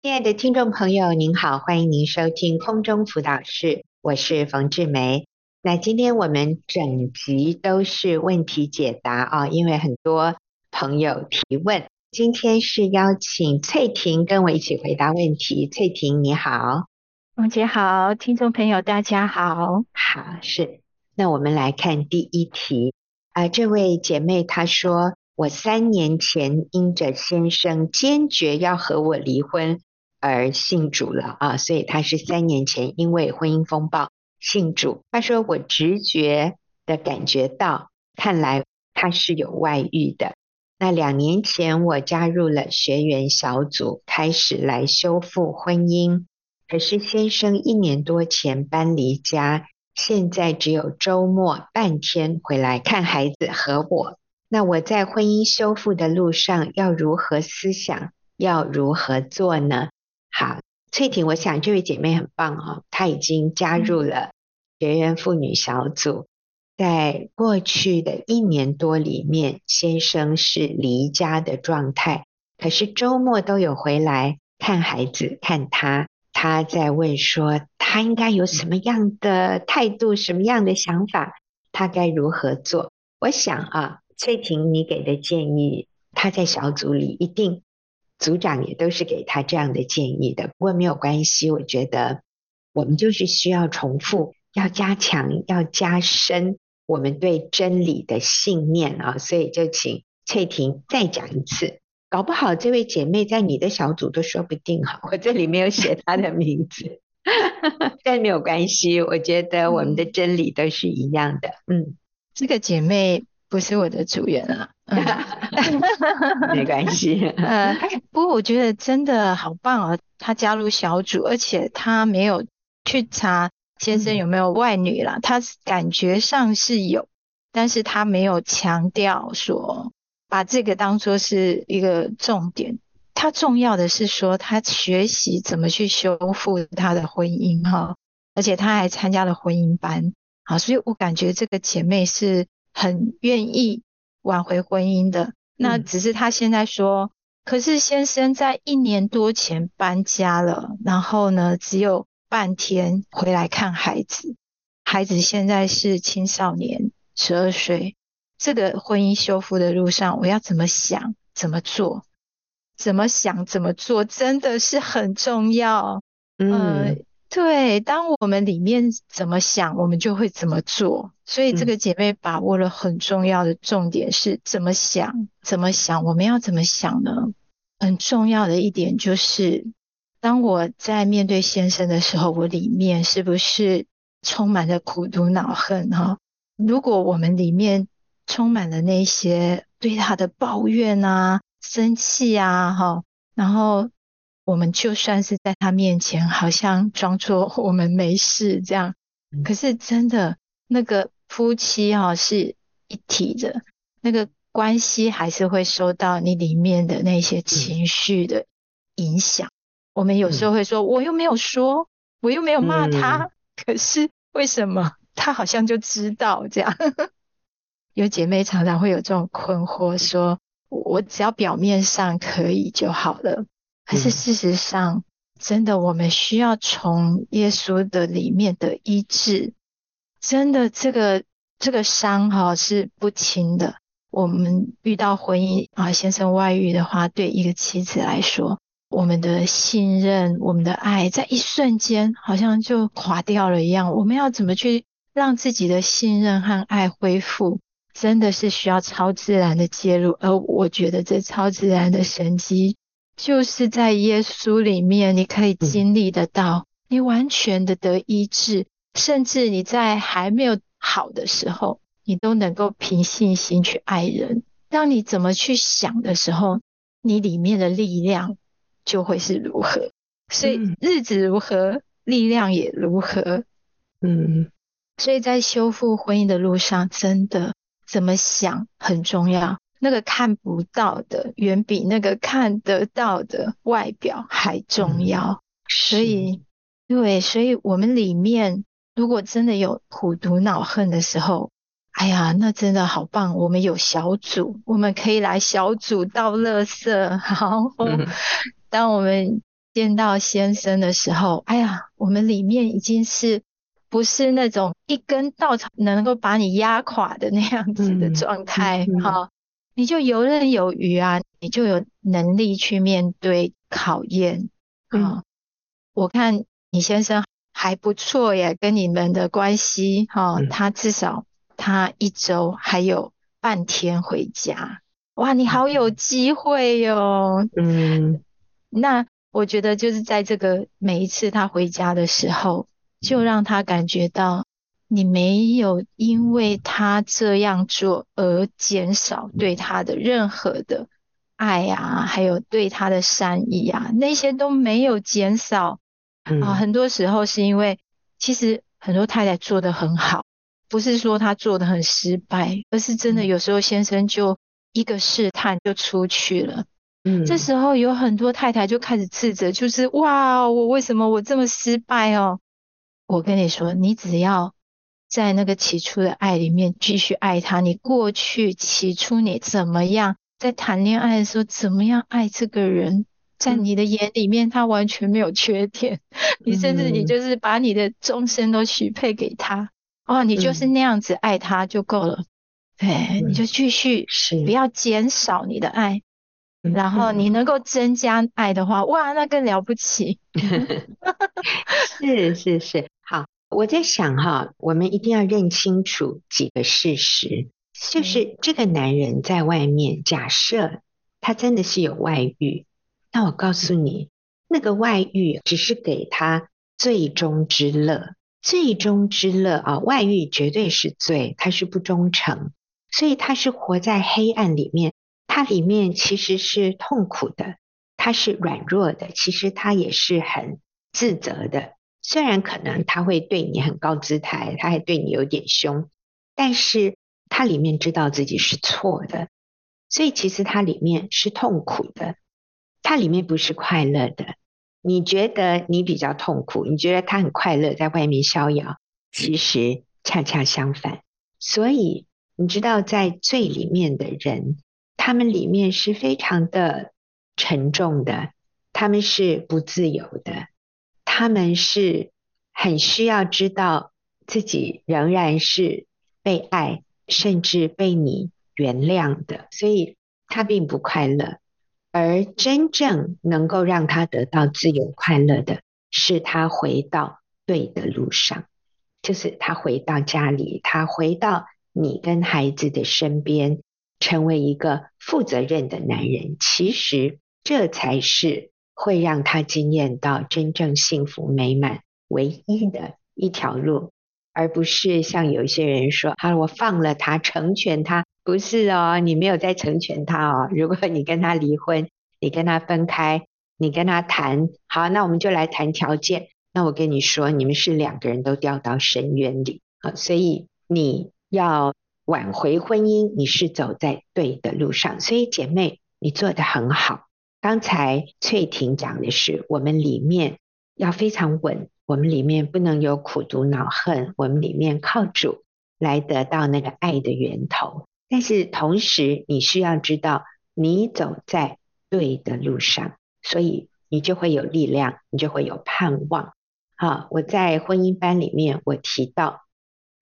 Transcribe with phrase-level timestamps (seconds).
[0.00, 5.26] 亲爱的听众朋友，您好，欢迎您收听空中辅导室，我是冯志梅。
[5.60, 10.36] 那今天我们整集都是问题解答啊，因为很多
[10.70, 11.82] 朋友提问。
[12.12, 15.68] 今天是邀请翠婷跟我一起回答问题。
[15.68, 16.86] 翠婷你好，
[17.34, 19.82] 王姐好，听众朋友大家好。
[19.92, 20.78] 好，是。
[21.16, 22.94] 那我们来看第一题
[23.32, 29.80] 啊，呃，这位姐妹她说，我三年前因着先生坚决要和我离婚。
[30.20, 35.02] 而信主了啊，所以他是三年前因为婚姻风暴信主。
[35.10, 38.64] 他说：“我直觉的感觉到，看来
[38.94, 40.34] 他是有外遇的。
[40.78, 46.24] 那两年前我加入了学员小组，开始来修复婚姻。
[46.68, 54.18] 可是先生一年多前搬离家，现在只有周末半天回来看孩子和我。
[54.48, 59.88] 那我在婚姻修复的路上要如何思想，要如何做呢？”
[60.40, 60.60] 好，
[60.92, 64.30] 翠婷，我想这位姐妹很棒哦，她已经加入了
[64.78, 66.26] 学员妇女小组。
[66.76, 72.24] 在过去的一年多里面，先生是离家的状态，
[72.56, 76.06] 可是周末都有回来看孩子，看他。
[76.32, 81.34] 她在问说，她应该有什么样的态度，什么样的想法，
[81.72, 82.92] 她该如何做？
[83.18, 87.62] 我想啊，翠婷，你给的建议，她在小组里一定。
[88.18, 91.50] 组长也都是给他这样的建议的，不过没有关系。
[91.50, 92.22] 我觉得
[92.72, 99.18] 我们就是需要重复，要加强，要加深我们对真理的信念啊！
[99.18, 101.78] 所以就请翠婷再讲一次，
[102.10, 104.98] 搞不好这位姐妹在你的小组都说不定哈。
[105.10, 107.00] 我这里没有写她的名字，
[108.02, 109.00] 但没有关系。
[109.00, 111.50] 我觉得我们的真理都是一样的。
[111.72, 111.96] 嗯，
[112.34, 113.27] 这个姐妹。
[113.50, 115.02] 不是我的主人啊，嗯、
[116.54, 117.28] 没关系。
[117.38, 117.74] 呃，
[118.10, 122.44] 不过我觉得真的好棒哦，他加入小组，而且他没有
[122.84, 127.08] 去查先生有没有外女啦，他感觉上是有，
[127.50, 129.92] 但是他没有强调说
[130.28, 132.78] 把这个当做是一个重点。
[133.14, 137.96] 他重要的是说他学习怎么去修复他的婚姻哈，
[138.34, 140.12] 而且他还参加了婚姻班，
[140.44, 142.46] 好，所以我感觉这个姐妹是。
[142.78, 143.82] 很愿意
[144.22, 147.10] 挽回婚姻的，那只是他现在说，嗯、
[147.44, 154.36] 可是先生在一年多前搬家了，然后呢，只有半天回来看孩子，
[154.84, 157.96] 孩子现在是青少年，十二岁。
[158.38, 162.04] 这个婚姻修复的路上，我要怎么想，怎么做？
[162.76, 166.00] 怎么想，怎么做，真的是很重要。
[166.36, 166.52] 嗯。
[166.52, 166.96] 呃
[167.30, 171.12] 对，当我们里面怎么想，我们就会怎么做。
[171.26, 177.12] 所以这个姐妹把握了很重要的重点是怎么想，怎么想，我们要怎么想呢？
[177.78, 179.66] 很重要的一点就是，
[180.20, 183.84] 当我在面对先生的时候，我里面是不是
[184.22, 185.90] 充满了苦毒恼恨？
[185.90, 186.18] 哈，
[186.56, 187.88] 如果我们里面
[188.26, 193.02] 充满了那些对他的抱怨啊、生气啊，哈，
[193.34, 193.90] 然后。
[194.48, 198.94] 我们就算是在他面前，好像装作我们没事这样，
[199.44, 203.60] 可是真的那个夫妻哈是一体的，
[204.00, 208.46] 那个关系还是会受到你里面的那些情绪的
[208.94, 209.50] 影响。
[209.92, 211.86] 我们有时候会说，我又没有说，
[212.22, 216.74] 我又没有骂他，可是为什么他好像就知道这样？
[217.92, 220.38] 有姐妹常常会有这种困惑，说
[220.70, 223.44] 我只要表面上可以就好了。
[223.88, 225.02] 可是事实上，
[225.40, 229.54] 真的，我们需要从耶稣的里面的医治。
[230.20, 231.24] 真的，这个
[231.58, 233.76] 这个伤哈是不轻的。
[234.10, 238.60] 我们遇到婚姻啊，先生外遇的话，对一个妻子来说，
[238.90, 243.94] 我们的信任、我们的爱，在一瞬间好像就垮掉了一样。
[243.94, 244.84] 我们要怎么去
[245.14, 247.58] 让自己的信任和爱恢复？
[247.94, 250.12] 真的是需要超自然的介入。
[250.20, 252.76] 而我觉得这超自然的神迹。
[253.18, 264.44] 就是在耶稣里面，你可以经历得到，你完全的得医治，甚至你在还没有好的时候，你都能够凭信心去爱人。
[264.68, 266.60] 当你怎么去想的时候，
[267.02, 268.36] 你里面的力量
[268.84, 269.90] 就会是如何。
[270.32, 273.42] 所以日子如何，力量也如何。
[274.00, 274.52] 嗯，
[274.96, 277.54] 所以在修复婚姻的路上，真的
[277.84, 279.58] 怎么想很重要。
[279.80, 285.30] 那个看不到的，远比那个看得到的外表还重要。
[285.30, 286.42] 嗯、所以，
[286.86, 288.64] 对，所以我们里面
[288.94, 291.50] 如果真的有苦毒恼恨的时候，
[291.92, 293.36] 哎呀，那真的好棒！
[293.36, 296.90] 我们有小组，我们可以来小组倒垃圾。
[297.18, 298.06] 好，嗯、
[298.70, 299.42] 当我们
[299.74, 303.42] 见到先生的时候，哎呀，我们里面已经是
[303.88, 308.86] 不是那种一根稻草能够把你压垮的那样子的状态？
[309.02, 309.30] 哈、嗯哦，
[309.78, 314.50] 你就游刃有余啊，你就有能力去面对考验
[314.88, 315.22] 啊、嗯哦。
[315.94, 316.42] 我看
[316.72, 321.26] 你先生还不错耶，跟你们的关系哈、哦嗯，他至少
[321.56, 324.80] 他一周还有半天回家。
[325.14, 327.48] 哇，你好有机会哟、哦。
[327.56, 328.20] 嗯，
[328.70, 329.06] 那。
[329.30, 332.66] 我觉得就是在这个每一次他回家的时候，
[333.00, 334.46] 就让他感觉到
[334.88, 340.88] 你没有因为他这样做而减少对他的任何的
[341.36, 345.78] 爱啊，还有对他的善意啊，那些都没有减少
[346.42, 346.54] 啊。
[346.54, 347.78] 很多时候是因为
[348.18, 350.24] 其实很多太太做得很好，
[350.68, 354.38] 不是说他做得很失败，而是真的有时候先生就
[354.72, 356.64] 一个试探就出去了。
[357.04, 362.40] 嗯，这时候有很多太太就开始自责，就是哇，我为什么我这么失败哦？
[363.06, 364.54] 我跟你说，你只要
[365.08, 373.06] 在那个起初的爱里面继续爱他，你过去起初你怎么样，在谈恋爱的时候怎么样爱这个人，
[373.38, 376.00] 在你的眼里面他完全没有缺点，
[376.44, 379.70] 你甚至你就是把你的终身都许配给他，
[380.04, 382.24] 哦，你就是那样子爱他就够了，
[382.76, 384.06] 对，你就继续，
[384.44, 386.02] 不要减少你的爱。
[386.60, 390.18] 然后你能够增加爱的话，哇，那更了不起。
[391.98, 392.97] 是 是是，好，
[393.48, 397.48] 我在想哈，我们一定要认清楚几个事实，
[397.90, 400.82] 就是这个男人在外面，假设
[401.20, 402.66] 他真的是有外遇，
[403.10, 404.10] 那我告诉你，
[404.48, 412.52] 那个外遇只是给他最终之乐，最终之乐啊，外遇绝对是罪，他是不忠诚，
[412.90, 414.92] 所以他是活在黑暗里面。
[415.26, 417.56] 他里面其实是痛苦的，
[417.96, 420.58] 他是软弱的，其实他也是很
[420.92, 421.74] 自责的。
[422.08, 425.90] 虽然可能他会对你很高姿态，他还对你有点凶，
[426.34, 426.96] 但是
[427.28, 429.28] 他里面知道自己是错的，
[429.90, 432.14] 所以其实他里面是痛苦的，
[432.82, 434.36] 他里面不是快乐的。
[434.80, 438.78] 你觉得你比较痛苦，你觉得他很快乐，在外面逍遥，
[439.12, 441.02] 其实恰恰相反。
[441.38, 442.06] 所以
[442.36, 444.56] 你知道，在最里面的人。
[445.00, 446.92] 他们里面是非常的
[447.36, 448.30] 沉重的，
[448.72, 450.48] 他们是不自由的，
[451.18, 452.12] 他们是
[452.52, 453.90] 很需要知道
[454.24, 455.88] 自己仍然是
[456.22, 459.96] 被爱，甚至被你原谅的，所以
[460.28, 461.38] 他并不快乐。
[461.90, 468.44] 而真正能够让他得到自由快乐的，是他回到对的路上，
[469.02, 473.58] 就是他回到家里，他回到你跟孩子的身边。
[473.98, 483.90] 成为一个负责任的男人，其实这才是会让他惊艳到真正幸福美满唯一的一条路，
[484.32, 490.48] 而不是像有一些人说：“好，我放了他，成全他。”不是哦，你没有在成全他哦。
[490.52, 491.88] 如果你跟他离婚，
[492.20, 493.26] 你跟他分开，
[493.56, 496.28] 你跟他谈，好，那我们就来谈条件。
[496.52, 501.74] 那我跟你说，你们是两个人都掉到深渊里啊，所以你要。
[502.08, 507.07] 挽回婚姻，你是走在对的路上，所以姐妹，你做得很好。
[507.40, 510.38] 刚才翠婷讲的是，我们里面
[510.74, 515.44] 要非常稳，我们里面不能有苦毒恼恨，我们里面靠主
[515.78, 517.86] 来得到那个爱的源头。
[518.08, 526.32] 但是同时，你需要知道，你走在对的路上，所以你就会有力量，你就会有盼望。
[526.76, 529.42] 好，我在婚姻班里面，我提到，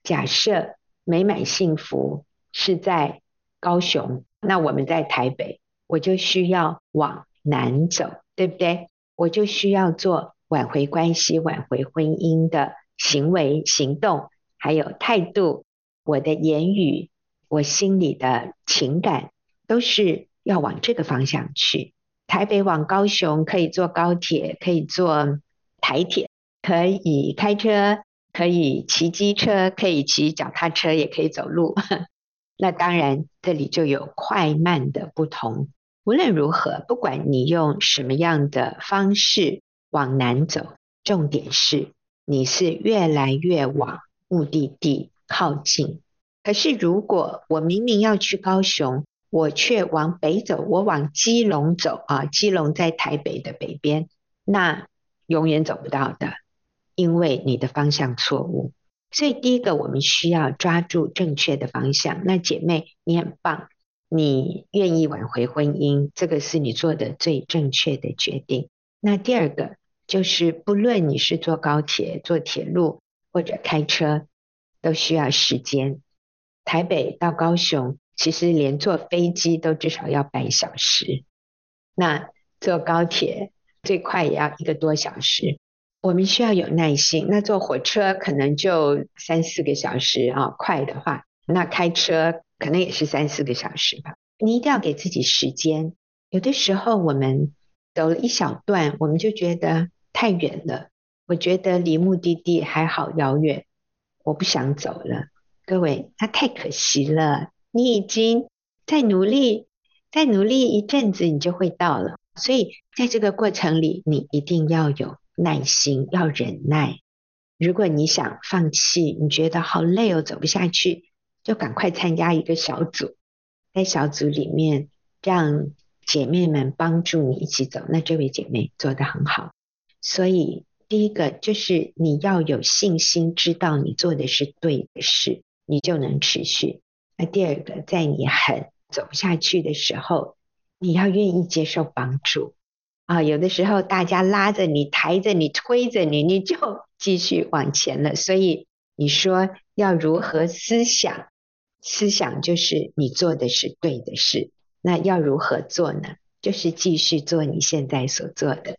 [0.03, 0.77] 假设。
[1.09, 3.23] 美满幸福是在
[3.61, 8.89] 高雄，那我们在台北，我就需要往难走，对不对？
[9.15, 15.65] 我就需要做挽回关系、挽回婚姻的行为、行动，还有态度，
[16.05, 17.11] 我的言语，
[17.49, 19.31] 我心里的情感，
[19.67, 21.95] 都是要往这个方向去。
[22.27, 25.39] 台北往高雄可以坐高铁，可以坐
[25.81, 26.29] 台铁，
[26.61, 27.99] 可以开车。
[28.33, 31.75] 可以骑机车，可以骑脚踏车，也可以走路。
[32.59, 35.69] 那当然，这里就有快慢的不同。
[36.07, 41.91] 无论如何，不管你用什么样的方式往南走，重点是
[42.25, 43.99] 你是越来越往
[44.29, 46.01] 目的地靠近。
[46.45, 54.09] 可是，如果我明明要去高雄，我却往北走，我往基隆走啊，基隆在台北的北边，
[54.45, 54.87] 那
[55.27, 56.35] 永远走不到的。
[56.95, 58.71] 因为你的方向错误，
[59.11, 62.23] 所以第一个我们需要抓住正确的方向。
[62.25, 63.69] 那姐妹，你很棒，
[64.17, 68.69] 你愿意挽回婚姻，这个是你做的最正确的决定。
[69.01, 73.01] 那第二个就是，不论你是坐高铁、坐铁路
[73.33, 74.27] 或者开车，
[74.81, 76.01] 都需要时间。
[76.65, 81.25] 台北到高雄，其实连坐飞机都至少要半小时。
[81.95, 82.31] 那
[82.61, 85.59] 坐高铁最快也要一个多小时。
[86.01, 87.27] 我们需要有耐心。
[87.29, 94.17] 那坐火车可能就三四个小时啊，快的话，那开车可能也是三四个小时吧。
[94.39, 95.95] 你一定要给自己时间。
[96.31, 97.55] 有的时候我们
[97.95, 100.89] 走了一小段，我们就觉得太远了。
[101.27, 103.67] 我觉得离目的地还好遥远，
[104.23, 105.27] 我不想走了。
[105.65, 107.49] 各位，那太可惜了。
[107.73, 108.47] 你已经
[108.87, 109.67] 在努力，
[110.13, 112.17] 再努力一阵子，你就会到了。
[112.37, 116.99] 所以，在这个过程里，你一定要有耐心，要忍耐。
[117.59, 121.11] 如果你想放弃，你觉得好累哦，走不下去，
[121.47, 123.15] 就赶快参加一个小组，
[123.73, 124.89] 在小组里面，
[125.23, 125.69] 让
[126.05, 127.83] 姐妹们帮助你一起走。
[127.89, 129.53] 那这位姐妹做得很好。
[130.03, 135.43] 所以，第一个就是你要有信心，知道你做的是对的事。
[135.69, 136.81] 你就能持续。
[137.17, 140.37] 那第二个，在你很走下去的时候，
[140.79, 142.55] 你要愿意接受帮助
[143.07, 143.21] 啊。
[143.21, 146.57] 有的时候大家拉着你、抬着你、推着你，你就
[146.99, 148.15] 继续往前了。
[148.15, 151.27] 所以你说要如何思想？
[151.87, 154.51] 思想就是你做的是对的事。
[154.83, 156.17] 那要如何做呢？
[156.43, 158.77] 就是继续做你现在所做的。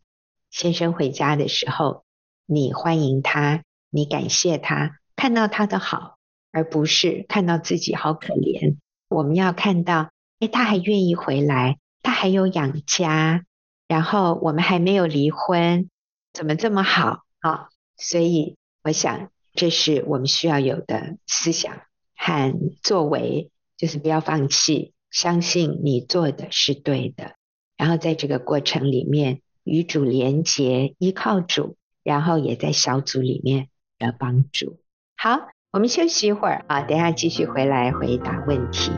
[0.51, 2.03] 先生回家的时候，
[2.45, 6.15] 你欢迎他，你感谢他，看到他的好。
[6.49, 8.77] 而不是看到自己好可怜，
[9.09, 10.09] 我们要看到，
[10.39, 13.43] 哎，他还愿意回来，他还有养家，
[13.87, 15.89] 然后我们还没有离婚，
[16.33, 17.69] 怎么这么好啊？
[17.97, 21.81] 所以我想，这是我们需要有的思想
[22.17, 27.35] 和作为，就是不要放弃，相信你做的是对的，
[27.77, 34.79] 然后在这个过程里面与主连结，依靠主，然后也在小组里面的帮助。
[35.15, 35.47] 好。
[35.69, 38.89] 我们休息一会儿啊，等下继续回来回答问题。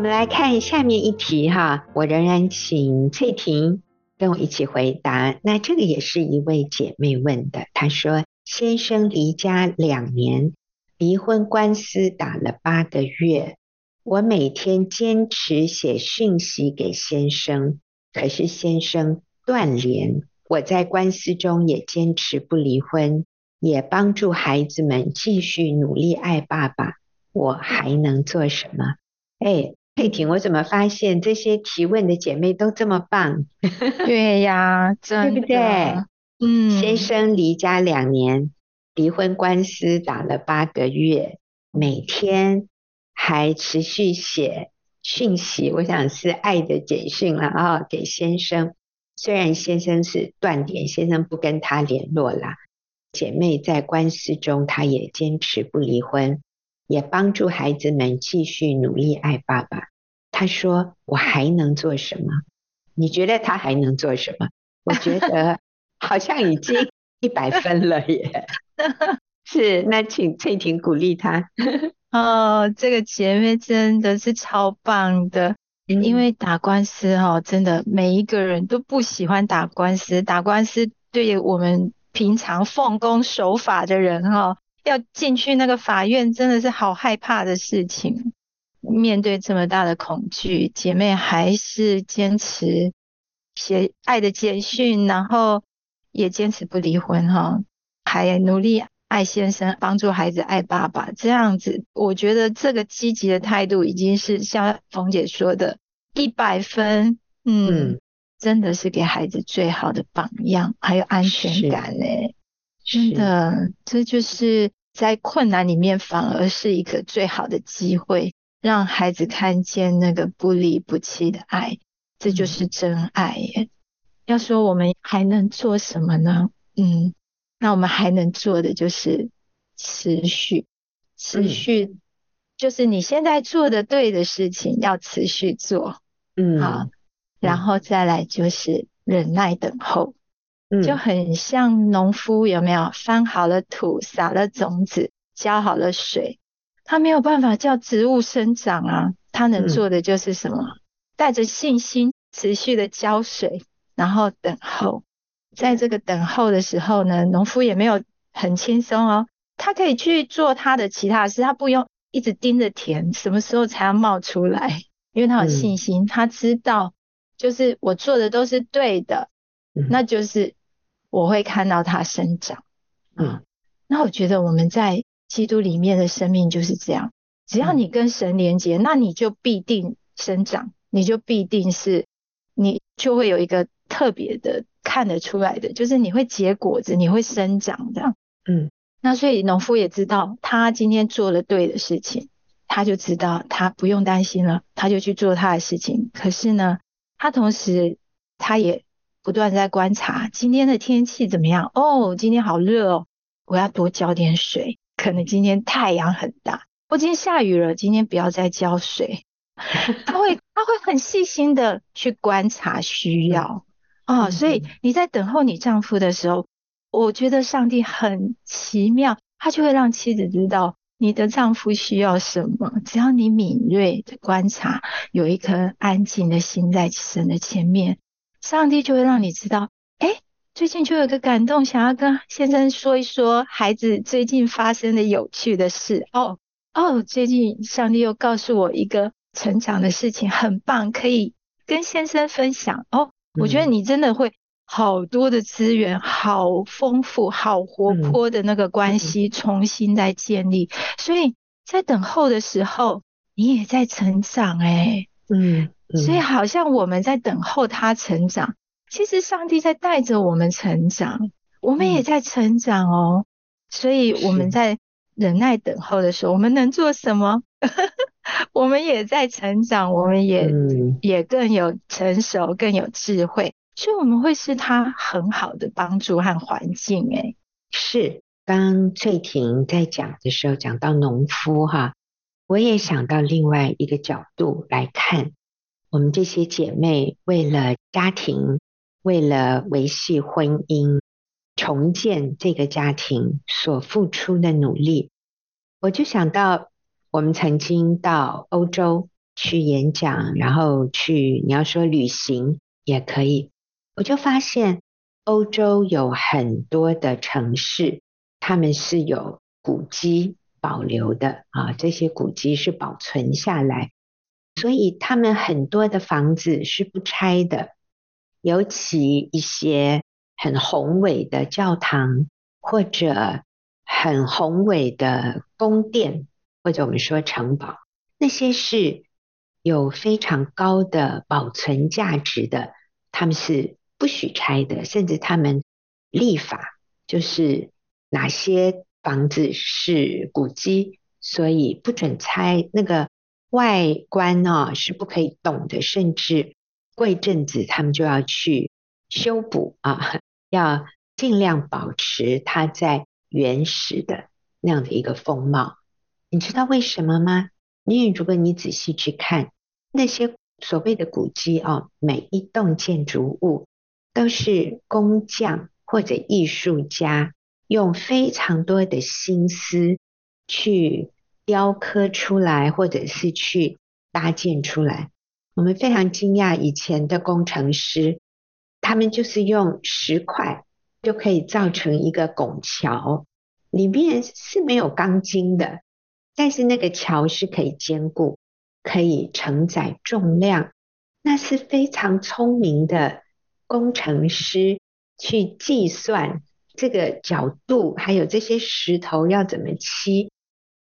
[0.00, 3.82] 我们来看下面一题哈，我仍然请翠婷
[4.16, 5.38] 跟我一起回答。
[5.42, 8.24] 那这个也是一位姐妹问的，她说。
[8.46, 10.54] 先生离家两年，
[10.96, 13.58] 离婚官司打了八个月。
[14.02, 17.78] 我每天坚持写讯息给先生，
[18.10, 20.22] 可是先生断联。
[20.48, 23.26] 我在官司中也坚持不离婚，
[23.60, 26.94] 也帮助孩子们继续努力爱爸爸。
[27.32, 28.94] 我还能做什么？
[29.38, 33.44] 哎，佩婷，我怎么发现这些提问的姐妹都这么棒？
[34.06, 35.58] 对呀，对不对？
[36.42, 38.50] 嗯，先生离家两年，
[38.94, 41.38] 离婚官司打了八个月，
[41.70, 42.66] 每天
[43.12, 44.70] 还持续写
[45.02, 48.72] 讯息，我想是爱的简讯了啊，给先生。
[49.16, 52.56] 虽然先生是断点，先生不跟他联络啦。
[53.12, 56.40] 姐妹在官司中，她也坚持不离婚，
[56.86, 59.89] 也帮助孩子们继续努力爱爸爸。
[60.30, 62.26] 她说：“我还能做什么？
[62.94, 64.48] 你觉得他还能做什么？”
[64.84, 65.58] 我觉得。
[66.02, 66.88] 好像已经
[67.20, 68.46] 一百分了耶！
[69.44, 71.50] 是，那请翠婷鼓励他。
[72.10, 75.56] 哦，这个姐妹真的是超棒的，
[75.88, 80.22] 嗯、因为打官司哈、哦，真的每一个人都不喜欢打官司。
[80.22, 88.32] 打官司对于我们平常奉公守法的人哈、哦，要进去那个法院真的是好害怕的事情。
[88.90, 92.92] 面对这么大的恐惧，姐妹还是坚持
[93.54, 95.62] 写爱的简讯，然后。
[96.12, 97.62] 也坚持不离婚哈，
[98.04, 105.78] 还努力爱先生，帮助孩子爱爸爸，这样子，我觉得这个积极的态度已经是像冯姐说的，
[106.14, 108.00] 一百分，嗯，嗯
[108.40, 112.04] 真的是给孩子最好的榜样，还有安全感呢，
[112.84, 121.78] 真的，这就是在困难里面反而是一个最好的机会，让孩子看见那个不离不弃的爱，
[122.18, 123.68] 这就是真爱耶。
[124.26, 126.50] 要说我们还能做什么呢？
[126.76, 127.14] 嗯，
[127.58, 129.30] 那我们还能做的就是
[129.76, 130.66] 持续，
[131.16, 131.96] 持续，
[132.56, 136.00] 就是你现在做的对的事情要持续做，
[136.36, 136.88] 嗯，好，
[137.40, 140.14] 然后再来就是忍耐等候，
[140.68, 146.38] 嗯，就很像农夫有没有翻好了土，撒了种子，浇好了水，
[146.90, 150.64] 他没有办法叫植物生长啊，他能做的就是什么？
[151.16, 153.62] 带着信心持续的浇水。
[153.94, 155.04] 然后等候。
[155.54, 164.82] 在这个等候的时候呢，农夫也没有很轻松哦，他可以去做他的其他事，他不用一直盯着田，什么时候才要冒出来？
[165.12, 166.92] 因为他有信心，嗯、他知道
[167.36, 169.28] 就是我做的都是对的，
[169.76, 170.56] 嗯、那就是
[171.08, 172.64] 我会看到它生长。
[173.14, 173.44] 嗯，
[173.86, 177.10] 那我觉得我们在基督里面的生命就是这样，
[177.46, 182.04] 只要你跟神连接，那你就必定生长，你就必定是，
[182.52, 184.64] 你就会有一个特别的。
[184.82, 188.16] 看得出来的，就是你会结果子，你会生长这样。
[188.48, 188.70] 嗯，
[189.00, 192.28] 那所以农夫也知道他今天做了对的事情，
[192.66, 196.10] 他就知道他不用担心了，他就去做他的事情。
[196.12, 196.78] 可是呢，
[197.18, 197.98] 他同时
[198.38, 198.82] 他也
[199.22, 201.70] 不断在观察今天的天气怎么样。
[201.74, 203.06] 哦，今天好热哦，
[203.44, 204.78] 我要多浇点水。
[205.00, 209.24] 可能今天太阳很大，我今天下雨了，今天不要再浇水。
[210.04, 213.64] 他会他会很细心的去观察需要。
[214.04, 216.46] 啊、哦，所以你在等候你丈夫的时候，
[216.90, 222.70] 我觉得上帝很奇妙，他就会让妻子知道你的丈夫需要什么。
[222.84, 227.96] 只要你敏锐的观察，有一颗安静的心在神的前面，
[228.42, 230.20] 上帝就会让你知道，哎，
[230.60, 236.06] 最近就有个感动，想要跟先生说一说孩子最近发生的有趣的事。
[236.12, 236.36] 哦
[236.74, 241.32] 哦，最近上帝又告诉我一个成长的事情，很棒，可以
[241.64, 242.84] 跟先生分享。
[242.90, 243.12] 哦。
[243.40, 244.34] 我觉得你真的会
[244.66, 253.00] 好多的资源，好丰富、好活泼的那个关系重新再建立，所以在等候的时候，
[253.34, 255.70] 你也在成长哎，嗯，
[256.04, 258.56] 所以好像我们在等候他成长，
[258.90, 261.30] 其实上帝在带着我们成长，
[261.62, 263.24] 我们也在成长哦，
[263.70, 264.78] 所以我们在
[265.14, 267.42] 忍耐等候的时候，我们能做什么？
[268.52, 277.08] 我们也在成长，我们也、嗯、也更有成熟，更有智慧，所以我们会是他很好的帮助和环境。
[277.12, 277.36] 诶，
[277.70, 278.22] 是。
[278.44, 281.94] 当翠婷在讲的时候，讲到农夫哈，
[282.48, 285.30] 我也想到另外一个角度来看，
[285.90, 288.58] 我们这些姐妹为了家庭，
[289.02, 291.00] 为了维系婚姻，
[291.56, 295.10] 重建这个家庭所付出的努力，
[295.80, 296.68] 我就想到。
[297.12, 303.50] 我们曾经到欧洲去演讲，然后去你要说旅行也可以。
[303.96, 304.80] 我就发现
[305.24, 308.00] 欧洲有很多的城市，
[308.38, 313.90] 他们是有古迹保留的啊，这些古迹是保存下来，
[314.54, 317.70] 所以他们很多的房子是不拆的，
[318.40, 320.02] 尤其一些
[320.36, 322.26] 很宏伟的教堂
[322.60, 323.42] 或者
[323.84, 326.26] 很宏伟的宫殿。
[326.62, 327.78] 或者我们说城堡，
[328.18, 329.04] 那些是
[329.62, 332.74] 有非常高的保存价值的，
[333.10, 335.64] 他们是不许拆的，甚至他们
[336.10, 337.70] 立法就是
[338.10, 342.68] 哪些房子是古迹，所以不准拆。
[342.74, 343.08] 那个
[343.48, 346.56] 外观啊是不可以动的，甚至
[347.00, 348.70] 过一阵子他们就要去
[349.08, 350.84] 修补啊， 要
[351.16, 354.24] 尽量保持它在原始的
[354.60, 355.78] 那样的一个风貌。
[356.28, 357.48] 你知道为什么吗？
[357.84, 359.50] 因为如果你仔细去看
[359.90, 363.66] 那些所谓的古迹哦，每一栋建筑物
[364.12, 367.32] 都是工匠或者艺术家
[367.66, 369.96] 用非常多的心思
[370.46, 371.08] 去
[371.46, 373.78] 雕刻出来，或者是去
[374.12, 375.08] 搭建出来。
[375.60, 378.18] 我们非常惊讶，以前的工程师
[378.80, 380.64] 他们就是用石块
[381.02, 383.26] 就可以造成一个拱桥，
[383.68, 385.82] 里面是没有钢筋的。
[386.34, 388.38] 但是那个桥是可以坚固，
[388.82, 390.70] 可以承载重量，
[391.20, 393.20] 那是非常聪明的
[393.66, 394.80] 工程师
[395.18, 396.40] 去计算
[396.72, 400.32] 这个角度，还有这些石头要怎么砌，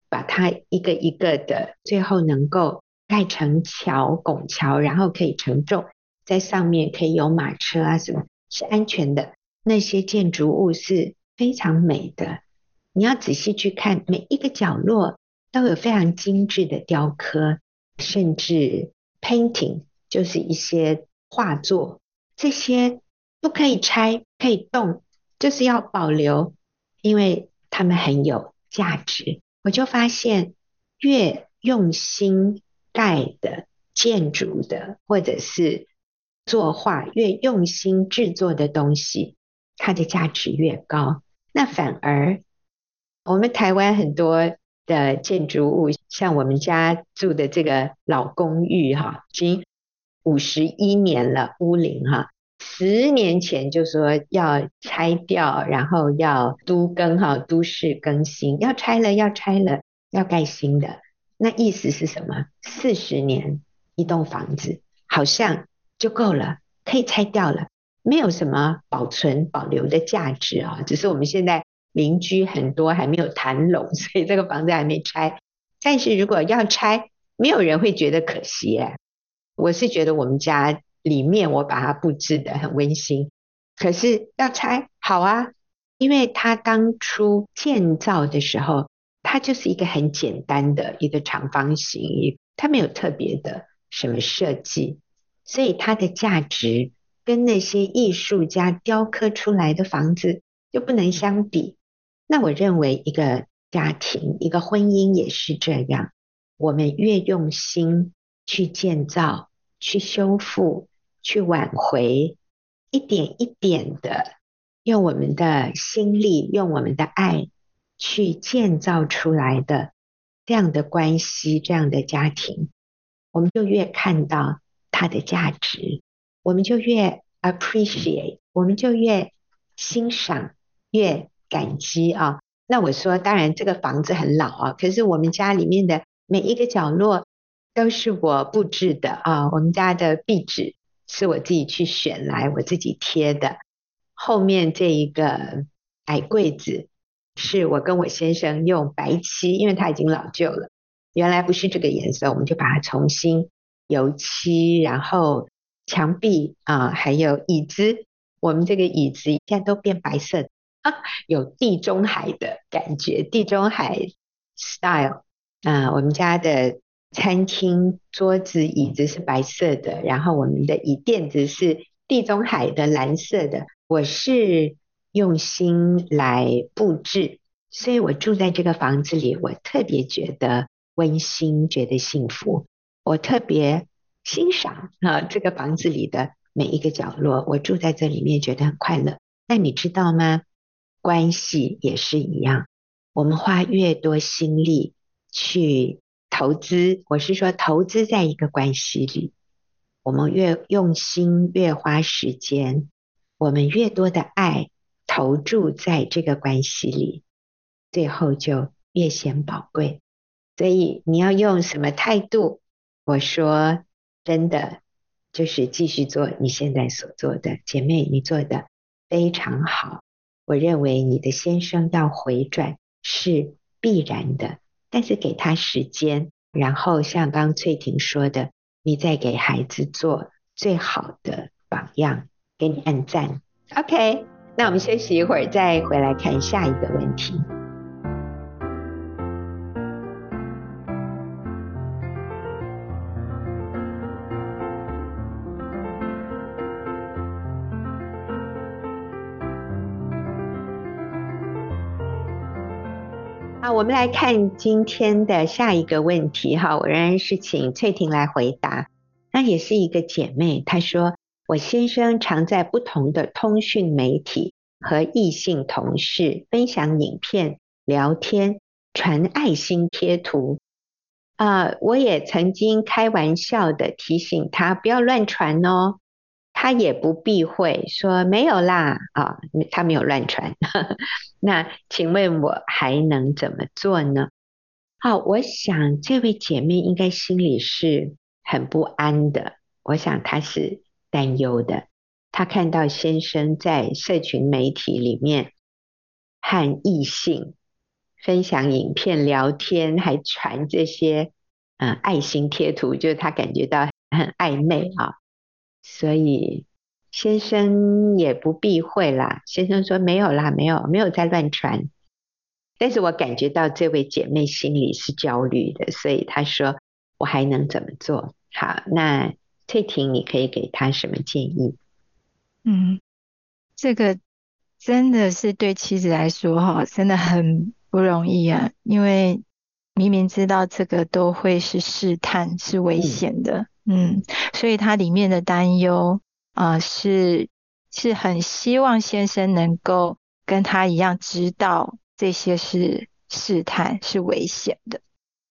[0.09, 5.85] 把它一个一个的，最后能够盖成桥、拱桥，然后可以承重，
[6.25, 9.33] 在上面可以有马车啊什么，是安全的。
[9.63, 12.39] 那些建筑物是非常美的，
[12.93, 15.17] 你要仔细去看每一个角落。
[15.51, 17.59] 都有非常精致的雕刻，
[17.97, 18.91] 甚至
[19.21, 22.01] painting 就是一些画作，
[22.35, 22.99] 这些
[23.39, 25.01] 不可以拆，可以动，
[25.39, 26.53] 就是要保留，
[27.01, 29.39] 因为它们很有价值。
[29.63, 30.53] 我就发现，
[30.99, 32.61] 越用心
[32.95, 35.85] 盖的建筑的，或者是
[36.47, 39.35] 作画，越用心制作的东西，
[39.77, 41.21] 它的价值越高。
[41.51, 42.39] 那反而
[43.23, 44.55] 我们台湾很多。
[44.87, 49.65] 的建筑物，像我们家住的这个老公寓哈，已经
[50.21, 52.29] 五十一年了，屋龄哈，
[52.59, 59.81] 十年前就说要拆掉，然后要都更哈，都市更新，要拆了，要拆了，
[60.11, 60.99] 要盖新的。
[61.37, 62.45] 那意思是什么？
[62.61, 63.61] 四十年
[63.95, 65.67] 一栋房子，好像
[65.97, 67.67] 就够了，可以拆掉了，
[68.03, 70.81] 没有什么保存保留的价值啊。
[70.87, 75.39] 只是我们现在邻居很多还没有谈拢， 所以这个房子还没拆。
[75.81, 78.97] 但是如果要拆，没有人会觉得可惜哎。
[79.55, 83.29] 我是觉得我们家里面我把它布置得很温馨，
[83.75, 85.51] 可是要拆好啊，
[85.97, 88.89] 因为它当初建造的时候。
[89.27, 94.99] 它就是一个很简单的一个长方形，它没有特别的什么设计，
[95.43, 96.91] 所以它的价值
[97.25, 101.75] 跟那些艺术家雕刻出来的房子就不能相比。
[102.27, 106.11] 那我认为一个家庭、一个婚姻也是这样，
[106.57, 108.13] 我们越用心
[108.45, 110.87] 去建造、去修复、
[111.23, 112.37] 去挽回，
[112.91, 114.35] 一点一点的
[114.83, 117.47] 用我们的心力、用我们的爱。
[117.97, 119.91] 去建造出来的
[120.45, 122.69] 这样的关系，这样的家庭，
[123.31, 124.59] 我们就越看到
[124.91, 126.01] 它的价值，
[126.43, 129.31] 我们就越 appreciate，我们就越
[129.75, 130.51] 欣赏，
[130.91, 132.39] 越感激啊。
[132.67, 137.25] 那我说，当然这个房子很老啊，可是我们家里面的每一个角落
[137.73, 139.49] 都是我布置的啊。
[139.51, 140.75] 我们家的壁纸
[141.07, 143.57] 是我自己去选来，我自己贴的。
[144.13, 145.65] 后面这一个
[146.05, 146.89] 矮柜子。
[147.35, 150.69] 是我跟我先生用白漆，因为它已经老旧了，
[151.13, 153.49] 原来不是这个颜色，我们就把它重新
[153.87, 155.49] 油漆，然后
[155.85, 158.05] 墙壁啊，还有椅子，
[158.39, 160.47] 我们这个椅子现在都变白色，
[160.81, 160.93] 啊，
[161.27, 163.99] 有地中海的感觉，地中海
[164.55, 165.23] style
[165.63, 166.79] 啊，我们家的
[167.11, 174.77] 餐厅桌子椅子是白色的，然后我们的椅垫子是地中海的蓝色的，我是。
[175.15, 182.65] 用心来布置，所以我住在这个房子里，我特别觉得温馨，觉得幸福。
[183.01, 183.87] 我特别
[184.25, 189.17] 欣赏啊，这个房子里的每一个角落，我住在这里面觉得很快乐。
[189.47, 190.41] 那你知道吗？
[190.99, 192.67] 关系也是一样，
[193.13, 194.95] 我们花越多心力
[195.31, 199.31] 去投资，我是说投资在一个关系里，
[200.03, 202.89] 我们越用心，越花时间，
[203.37, 204.67] 我们越多的爱。
[205.07, 207.23] 投注在这个关系里，
[207.91, 210.01] 最后就越显宝贵。
[210.57, 212.61] 所以你要用什么态度？
[213.03, 213.83] 我说
[214.23, 214.81] 真的，
[215.31, 218.65] 就是继续做你现在所做的，姐妹，你做的
[219.09, 220.01] 非常好。
[220.45, 233.41] 我认为你的先生要回转是必然的，但是给他时间，然后像刚翠婷说的，你再给孩子做最好的榜样，给你按赞。
[233.75, 234.34] OK。
[234.57, 237.41] 那我们休息一会儿，再回来看下一个问题。
[253.61, 256.55] 好，我们来看今天的下一个问题。
[256.55, 258.87] 哈，我仍然是请翠婷来回答。
[259.33, 261.14] 那也是一个姐妹，她说。
[261.47, 268.59] 我先生常在不同的通讯媒体和异性同事分享影片、聊天、
[268.95, 270.59] 传爱心贴图。
[271.35, 275.99] 啊、我也曾经开玩笑的提醒他不要乱传哦，
[276.53, 279.37] 他也不避讳说没有啦，啊，
[279.69, 280.55] 他没有乱传。
[281.39, 284.29] 那请问我还能怎么做呢？
[284.97, 290.81] 好，我想这位姐妹应该心里是很不安的，我想她是。
[291.15, 291.87] 担忧的，
[292.33, 295.53] 他看到先生在社群媒体里面
[296.41, 297.53] 和异性
[298.21, 301.31] 分享影片、聊天，还传这些
[301.77, 305.13] 嗯爱心贴图，就是他感觉到很暧昧啊。
[305.83, 306.65] 所以
[307.11, 311.89] 先生也不避讳啦，先生说没有啦，没有，没有在乱传。
[312.77, 316.75] 但是我感觉到这位姐妹心里是焦虑的，所以她说
[317.17, 318.35] 我还能怎么做？
[318.51, 319.33] 好，那。
[319.67, 321.75] 翠婷，你可以给他什么建议？
[322.63, 322.99] 嗯，
[323.75, 324.17] 这个
[324.79, 329.41] 真的是对妻子来说哈，真的很不容易啊，因为
[329.93, 334.23] 明明知道这个都会是试探，是危险的，嗯，嗯，
[334.53, 336.21] 所以他里面的担忧
[336.53, 337.49] 啊，是
[337.91, 345.01] 是很希望先生能够跟他一样知道这些是试探，是危险的。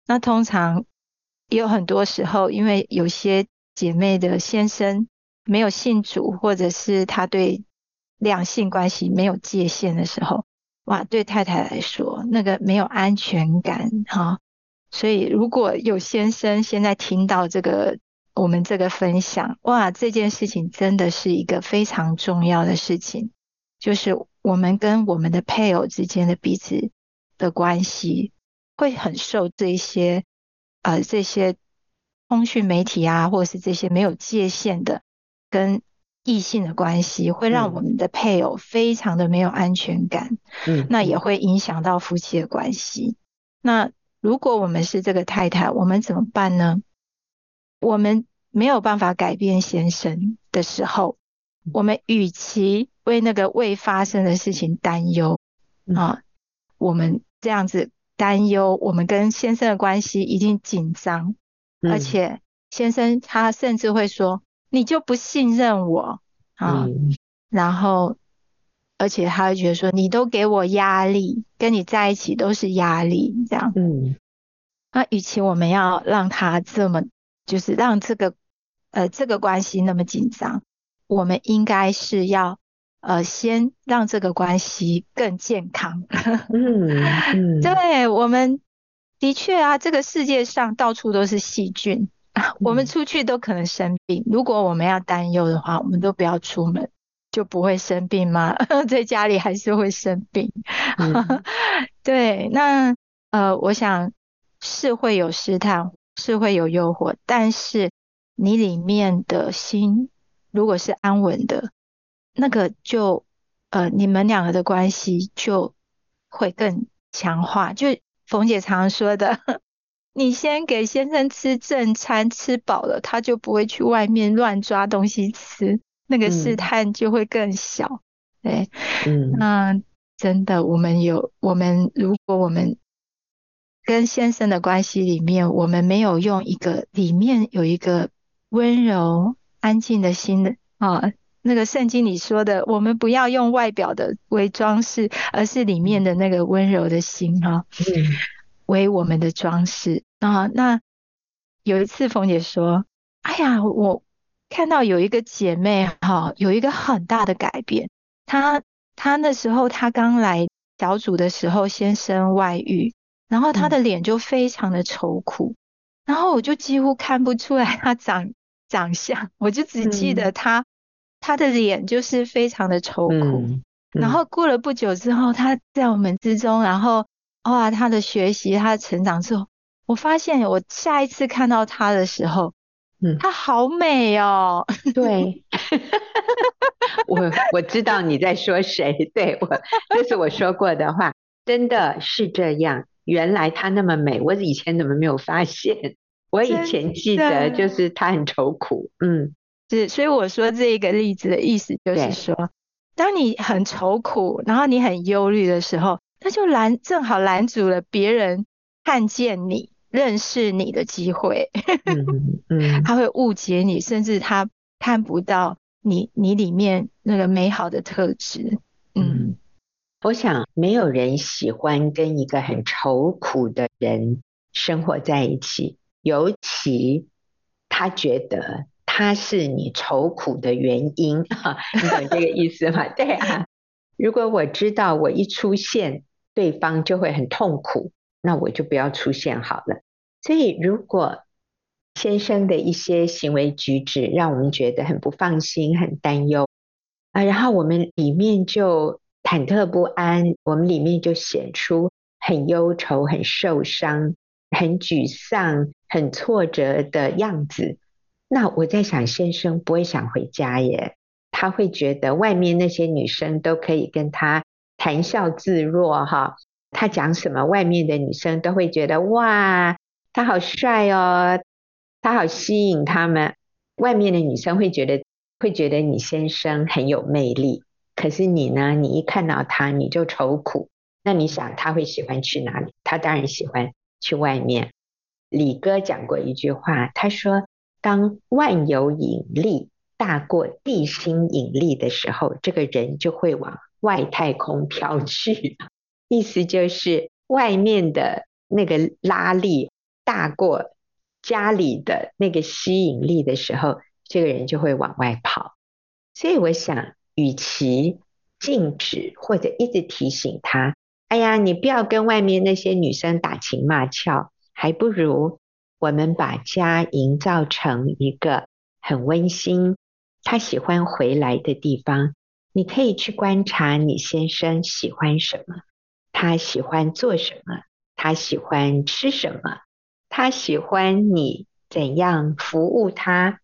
[0.06, 0.84] 那通常
[1.48, 3.46] 也有很多时候，因为有些。
[3.80, 5.08] 姐妹的先生
[5.46, 7.64] 没有信主，或者是他对
[8.18, 10.44] 两性关系没有界限的时候，
[10.84, 14.38] 哇，对太太来说，那个没有安全感哈。
[14.90, 17.98] 所以如果有先生现在听到这个
[18.34, 23.30] 我们这个分享，哇，这件事情真的是一个非常重要的事情，
[23.78, 26.90] 就是我们跟我们的配偶之间的彼此
[27.38, 28.32] 的关系，
[28.76, 30.24] 会很受这些
[30.82, 31.56] 呃这些
[32.30, 35.02] 通讯媒体啊，或者是这些没有界限的。
[35.50, 35.82] 跟
[36.22, 43.16] 异性的关系会让我们的配偶非常的没有安全感，嗯，那也会影响到夫妻的关系。
[43.60, 43.90] 那
[44.20, 46.80] 如果我们是这个太太，我们怎么办呢？
[47.80, 51.16] 我们没有办法改变先生的时候，
[51.72, 55.40] 我们与其为那个未发生的事情担忧
[55.96, 56.20] 啊，
[56.78, 61.34] 我们这样子担忧，我们跟先生的关系已经紧张，
[61.88, 62.40] 而且
[62.70, 64.42] 先生他甚至会说。
[64.72, 66.20] 你就不信任我
[66.54, 66.84] 啊？
[66.86, 67.16] 嗯、
[67.48, 68.16] 然后，
[68.98, 73.72] 而且他会觉得说，你都给我压力，跟你在一起都是压力，这样。
[73.74, 74.14] 嗯。
[74.92, 77.02] 那与其我们要让他这么，
[77.46, 78.34] 就是让这个
[78.92, 80.62] 呃这个关系那么紧张，
[81.08, 82.60] 我们应该是要
[83.00, 86.04] 呃先让这个关系更健康。
[86.54, 87.60] 嗯嗯。
[87.60, 88.60] 对，我们
[89.20, 92.08] 的确啊，这个世界上到处都是细菌。
[92.58, 96.90] 我们出去都可能生病，如果我们要担忧的话，我们都不要出门，
[97.30, 98.56] 就不会生病吗？
[98.88, 100.50] 在家里还是会生病。
[100.96, 101.44] 嗯、
[102.02, 102.94] 对，那
[103.30, 104.12] 呃，我想
[104.60, 107.90] 是会有试探，是会有诱惑，但是
[108.36, 110.08] 你里面的心
[110.50, 111.70] 如果是安稳的，
[112.32, 113.26] 那个就
[113.68, 115.74] 呃，你们两个的关系就
[116.28, 117.74] 会更强化。
[117.74, 117.88] 就
[118.30, 119.40] 冯姐常说的。
[120.14, 128.02] 你先给先生吃正餐，吃饱了，他就不会去外面乱抓东西吃，那个试探就会更小。
[128.42, 128.66] 嗯、
[129.04, 129.80] 对，嗯，那
[130.16, 132.76] 真的，我们有我们，如果我们
[133.84, 138.10] 跟先生的关系里面，我们没有用一个里面有一个
[138.48, 141.12] 温柔安静的心的啊，
[141.42, 147.64] 那个圣经里说的，我们不要用外表的为装饰，而是里面的那个温柔的心哈。
[147.78, 148.06] 嗯。
[148.66, 150.80] 为我们的装饰啊，那
[151.64, 152.84] 有一次冯姐说
[153.22, 154.04] ：“哎呀，我
[154.48, 157.90] 看到有一个姐妹哈，有一个很大的改变。
[158.26, 158.62] 她
[158.94, 160.46] 她那时候她刚来
[160.78, 162.94] 小组的时候，先生外遇，
[163.28, 165.56] 然后她的脸就非常的愁苦，
[166.06, 168.30] 然后我就几乎看不出来她长
[168.68, 170.64] 长相，我就只记得她
[171.20, 173.46] 她的脸就是非常的愁苦。
[173.92, 177.06] 然后过了不久之后，他在我们之中，然后。”
[177.44, 179.46] 哇，他的学习，他的成长之后，
[179.86, 182.52] 我发现我下一次看到他的时候，
[183.00, 184.66] 嗯，他好美哦。
[184.94, 185.42] 对，
[187.08, 187.18] 我
[187.54, 189.48] 我知道你在说谁，对我，
[189.88, 191.14] 这是我说过的话，
[191.46, 192.84] 真的是这样。
[193.04, 195.96] 原来他那么美，我以前怎么没有发现？
[196.28, 199.34] 我以前记得就是他很愁苦，嗯，
[199.70, 202.50] 是，所以我说这个例子的意思就是说，
[202.94, 205.98] 当你很愁苦，然后你很忧虑的时候。
[206.22, 208.44] 他就拦，正好拦阻了别人
[208.84, 211.48] 看见你、认识你的机会。
[211.86, 214.46] 嗯嗯， 他会误解你，甚至他
[214.78, 218.58] 看不到你你里面那个美好的特质。
[218.94, 219.36] 嗯，
[220.02, 224.20] 我想没有人喜欢跟一个很愁苦的人
[224.52, 227.08] 生活在一起，尤其
[227.70, 231.20] 他觉得他是你愁苦的原因。
[231.20, 232.88] 你懂这个意思吗？
[232.96, 233.46] 对啊，
[233.96, 236.02] 如果我知道我一出现。
[236.32, 237.90] 对方就会很痛苦，
[238.22, 239.82] 那我就不要出现好了。
[240.22, 241.24] 所以，如果
[241.96, 246.46] 先生的一些行为举止让我们觉得很不放心、很担忧
[247.10, 254.14] 啊，然后我们里面就忐忑不安，我们里面就显出很忧愁、很受伤、
[254.56, 257.76] 很沮丧、很挫折的样子。
[258.32, 260.94] 那我在想，先生不会想回家耶，
[261.32, 264.44] 他会觉得外面那些女生都可以跟他。
[264.76, 266.36] 谈笑自若哈，
[266.70, 269.76] 他讲什么，外面的女生都会觉得哇，
[270.12, 271.40] 他好帅哦，
[272.00, 273.34] 他好吸引他们。
[273.76, 275.02] 外面的女生会觉得
[275.40, 277.64] 会觉得你先生很有魅力，
[277.96, 280.68] 可是你呢，你一看到他你就愁苦。
[281.02, 282.72] 那你想他会喜欢去哪里？
[282.84, 284.70] 他当然喜欢去外面。
[285.28, 287.42] 李哥讲过一句话，他说：
[287.80, 293.58] 当万有引力大过地心引力的时候，这个人就会往。
[293.80, 295.56] 外太空飘去，
[296.06, 299.70] 意思就是外面的那个拉力
[300.04, 300.72] 大过
[301.22, 305.54] 家里的那个吸引力的时候，这个人就会往外跑。
[306.12, 308.00] 所以我想，与其
[308.38, 310.76] 禁止或者一直提醒他，
[311.08, 315.38] 哎呀，你不要跟外面那些女生打情骂俏，还不如
[315.80, 318.46] 我们把家营造成一个
[318.82, 319.76] 很温馨、
[320.22, 322.14] 他喜欢回来的地方。
[322.52, 325.62] 你可以去观察你先生喜欢什么，
[326.12, 327.62] 他喜欢做什么，
[327.96, 329.60] 他喜欢吃什么，
[330.10, 333.40] 他喜欢你怎样服务他。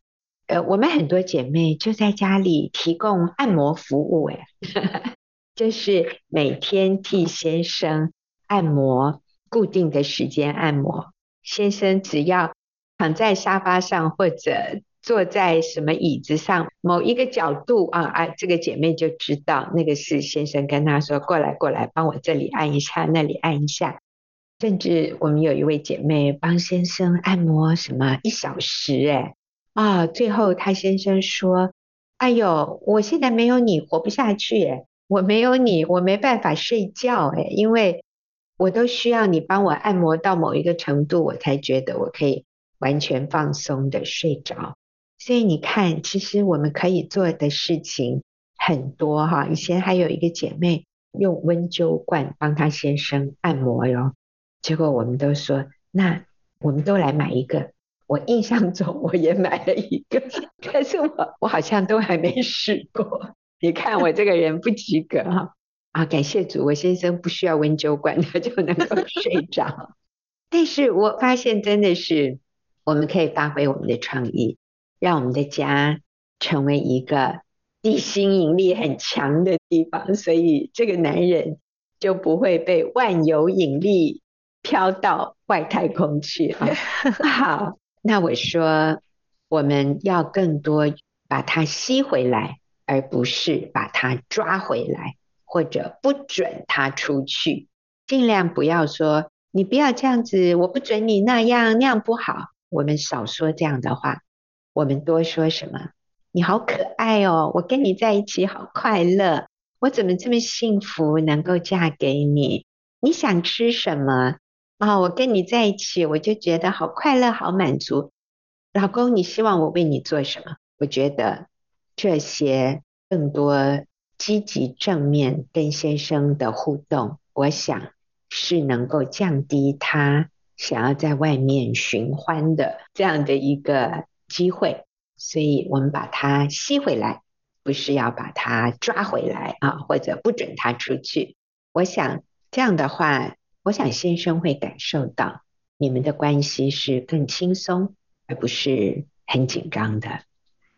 [0.47, 4.47] 呃，我们很多姐妹就在家里提供按摩服务，哎，
[5.57, 8.13] 就是每天替先生
[8.47, 11.15] 按摩，固定的时间按摩。
[11.47, 12.53] 先生只要
[12.99, 14.83] 躺在沙发上或者。
[15.03, 24.01] 坐在什么椅子上，某一个角度啊啊，这个姐妹就知道那个是先生跟她说，过来过来，帮我这里按一下，那里按一下。
[24.59, 29.35] 甚至我们有一位姐妹帮先生按摩什么一小时，哎
[29.75, 31.71] 啊，最后她先生说
[32.19, 38.03] ：“哎呦，我现在没有你活不下去，哎，我没有你我没办法睡觉，哎，因为
[38.57, 42.45] 我都需要你帮我按摩到某一个程度，我才觉得我可以
[42.79, 44.77] 完全放松的睡着。”
[45.19, 48.23] 所以你看，其实我们可以做的事情
[48.57, 49.49] 很多哈。
[49.49, 50.85] 以前还有一个姐妹
[51.19, 54.13] 用温灸罐帮她先生按摩哟，
[54.61, 56.25] 结果我们都说，那
[56.61, 57.71] 我们都来买一个。
[58.07, 60.23] 我印象中我也买了一个，
[60.73, 63.35] 但是我我好像都还没试过。
[63.59, 65.56] 你看我这个人不及格哈
[65.97, 66.05] 啊！
[66.05, 69.95] 感谢主，我先生不需要温灸罐，他 就能够睡着。
[70.51, 72.39] 但是我发现真的是，
[72.85, 74.59] 我们可以发挥我们的创意。
[74.99, 76.01] 让我们的家
[76.39, 77.41] 成为一个
[77.81, 81.59] 地心引力很强的地方，所以这个男人
[81.99, 84.21] 就不会被万有引力
[84.61, 86.69] 飘到外太空去啊。
[87.25, 89.01] 好，那我说
[89.49, 90.93] 我们要更多
[91.27, 95.17] 把它吸回来，而不是把它抓回来，
[95.57, 97.67] 或者不准他出去。
[98.07, 102.49] 尽量不要说你不要这样子，我不准你那样，那样不好。
[102.69, 104.21] 我们少说这样的话。
[104.75, 105.93] 我们多说什么？
[106.31, 107.51] 你好可爱哦！
[107.55, 109.47] 我跟你在一起好快乐，
[109.79, 112.67] 我怎么这么幸福能够嫁给你？
[113.01, 114.37] 你想吃什么？
[114.77, 118.13] 啊、哦，我跟你在一起，我就觉得好快乐，好满足。
[118.75, 120.57] 老公，你希望我为你做什么？
[120.79, 121.47] 我觉得
[121.97, 123.57] 这些更多
[124.19, 127.91] 积极正面跟先生的互动，我想
[128.29, 134.05] 是能够降低他想要在外面寻欢的这样的一个。
[134.29, 134.85] 机会，
[135.17, 137.23] 所以我们把它吸回来，
[137.63, 141.37] 不是要把它抓回来啊，或者不准他出去。
[141.71, 145.43] 我想这样的话，我想先生会感受到
[145.79, 147.95] 你们的关系是更轻松，
[148.27, 150.23] 而不是很紧张的。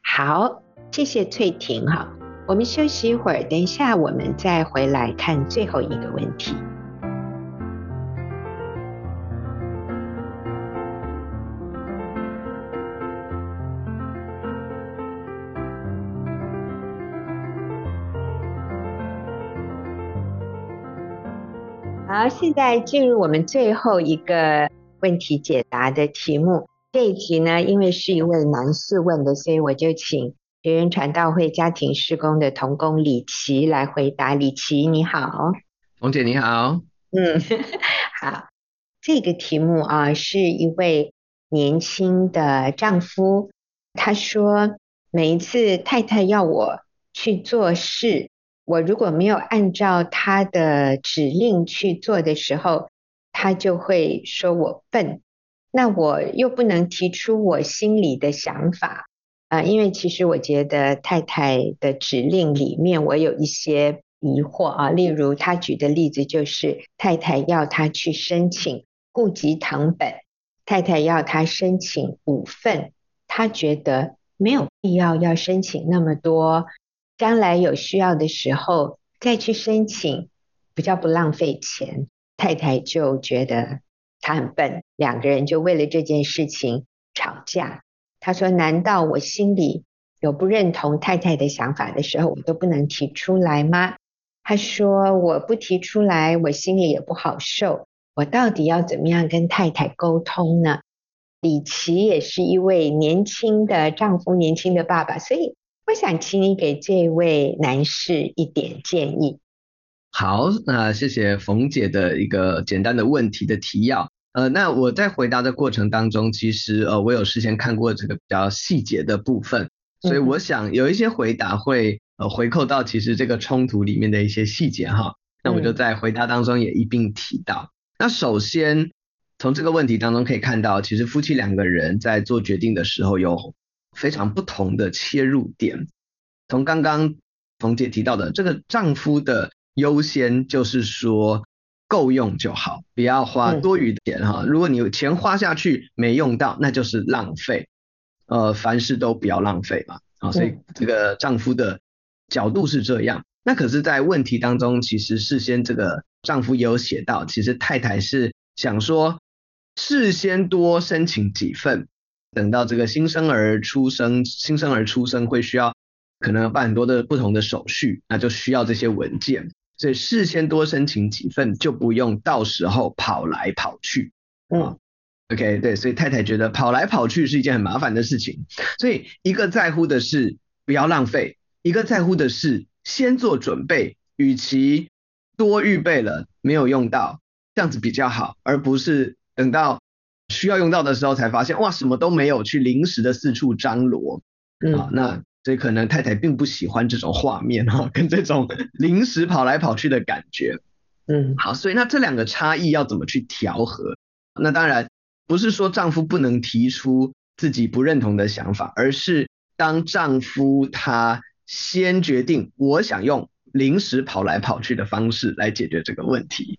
[0.03, 2.15] 好，谢谢翠婷哈，
[2.49, 6.55] 我们休息一会儿，等一下我们再回来看最后一个问题。
[22.07, 24.71] 好，现在进入我们最后一个
[25.03, 26.67] 问题解答的题目。
[26.93, 34.35] 这一题呢，因为是一位男士问的，所以我就请学员传道会家庭施工的童工李琦来回答。
[34.35, 35.53] 李琦，你好。
[36.01, 36.81] 冯姐，你好。
[37.13, 37.41] 嗯，
[38.21, 38.49] 好。
[39.01, 41.15] 这个题目啊，是一位
[41.49, 43.53] 年轻的丈夫，
[43.93, 44.77] 他说，
[45.13, 46.81] 每一次太太要我
[47.13, 48.29] 去做事。
[48.65, 52.91] 我如果没有按照她的指令去做的时候，
[53.31, 55.23] 她就会说我笨。
[55.71, 59.07] 那我又不能提出我心里的想法
[59.49, 64.91] 啊，因为其实我觉得太太的指令里面我有一些疑惑啊。
[64.91, 70.13] 例如他举的例子就是太太要他去申请户籍堂本，
[70.67, 72.93] 太太要他申请五份，
[73.27, 76.67] 他觉得没有必要要申请那么多。
[77.17, 80.29] 将来有需要的时候再去申请，
[80.75, 82.07] 比较不浪费钱。
[82.37, 83.81] 太太就觉得
[84.21, 86.85] 他很笨，两个人就为了这件事情
[87.15, 87.83] 吵架。
[88.21, 89.85] 他说：“难道我心里
[90.21, 93.97] 有不认同太太的想法的时候，我都不能提出来吗？”
[94.45, 97.87] 他说：“我不提出来，我心里也不好受。
[98.15, 100.81] 我到底要怎么样跟太太沟通呢？”
[101.41, 105.55] 李琦也是一位年轻的丈夫，年轻的爸爸，所以。
[105.91, 109.39] 我想请你给这位男士一点建议。
[110.11, 114.11] 好，那谢谢冯姐的一个简单的问题的提要。
[114.39, 119.69] 呃，那我在回答的过程当中，其实呃，我有事先看过这个比较细节的部分。
[120.01, 125.17] 所以我想有一些回答会呃回扣到其实这个冲突里面的一些细节哈。
[125.43, 127.73] 那我就在回答当中也一并提到。
[127.99, 128.93] 那首先
[129.41, 133.57] 从这个问题当中可以看到，其实夫妻两个人在做决定的时候有
[133.97, 135.89] 非常不同的切入点。
[136.47, 137.17] 从刚刚
[137.59, 141.43] 冯姐提到的这个丈夫的优先就是说
[141.89, 144.45] 够用就好，不要花多余的钱哈。
[144.47, 147.67] 如果你有钱花下去没用到，那就是浪费。
[148.27, 149.99] 呃，凡事都不要浪费嘛。
[150.19, 151.81] 啊，所以这个丈夫的
[152.29, 153.25] 角度是这样。
[153.43, 159.23] 那可是，在问题当中，其实事先这个丈夫也有写到，其实太太是想说，
[159.77, 161.89] 事先多申请几份，
[162.33, 165.75] 等到这个新生儿出生，新生儿出生会需要
[166.19, 174.13] 可能办很多的不同的手续，那就需要这些文件，所以事先多申请几份，就不用到时候跑来跑去。
[174.55, 174.79] 嗯
[175.33, 178.45] ，OK，对，所以太太觉得跑来跑去是一件很麻烦的事情，
[178.79, 182.67] 所以一个在乎的是不要浪费，一个在乎的是。
[182.85, 184.89] 先做准备，与其
[185.37, 187.21] 多预备了没有用到，
[187.55, 189.83] 这样子比较好，而不是等到
[190.31, 194.23] 需要用到的时候才发现，哇，什么都没有，去临时的四处张罗。
[194.65, 200.59] 嗯，啊，那所以可能太太并不喜欢这种画面哈，跟这种临时跑来跑去的感觉。
[201.07, 203.97] 嗯，好，所以那这两个差异要怎么去调和？
[204.41, 204.89] 那当然
[205.27, 211.23] 不是说丈夫不能提出自己不认同的想法，而是当丈夫他。
[211.51, 216.59] 先决定我想用临时跑来跑去的方式来解决这个问题，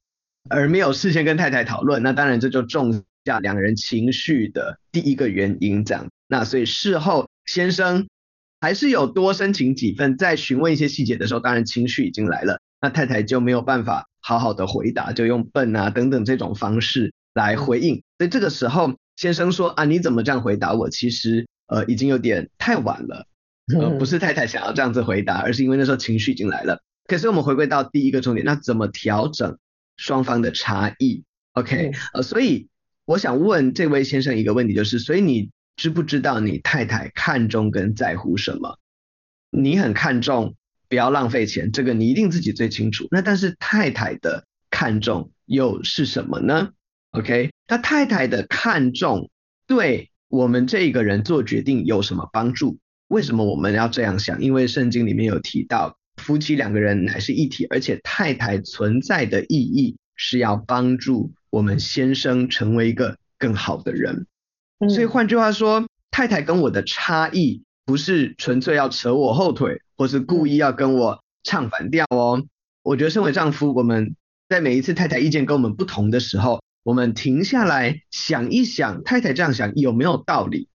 [0.49, 5.85] 而没有事先跟太太讨论，那当然这就种下两个人情绪的第一个原因。
[5.85, 8.07] 这样，那所以事后先生
[8.59, 18.03] 还是有多申请几份，在询问一些细节的时候，当然情绪已经来了，那太太就没有办法好好的回答，就用笨啊等等这种方式来回应。
[18.17, 20.89] 所以这个时候先生说啊，你怎么这样回答我？
[20.89, 23.25] 其实呃已经有点太晚了。
[23.79, 26.81] 呃，不是太太想要这样子回答，而是因为那时候情绪已经来了。
[27.05, 29.59] 可是我们回归到第一个重点，那怎么调整
[29.95, 32.67] 双方的差异？OK，呃，所以
[33.05, 38.77] 我想问这位先生一个问题，就是，所以你知不知道你太太看重跟在乎什么？
[39.49, 40.55] 你很看重
[40.89, 43.07] 不要浪费钱，这个你一定自己最清楚。
[43.11, 46.71] 那但是太太的看重又是什么呢
[47.11, 49.31] ？OK，那太太的看重
[49.67, 52.77] 对我们这一个人做决定有什么帮助？
[53.07, 54.41] 为什么我们要这样想？
[54.41, 64.27] 因为圣经里面有提到，夫妻两个人乃是一体，而且太太存在的意义是要帮助我们先生成为一个更好的人。
[64.87, 72.43] 所以换句话说，太太跟我的差异不是纯粹要扯我后腿，或是故意要跟我唱反调哦。
[72.83, 74.15] 我觉得身为丈夫，我们
[74.47, 80.69] 在每一次太太意见跟我们不同的时候，我们停下来想一想，太太这样想有没有道理？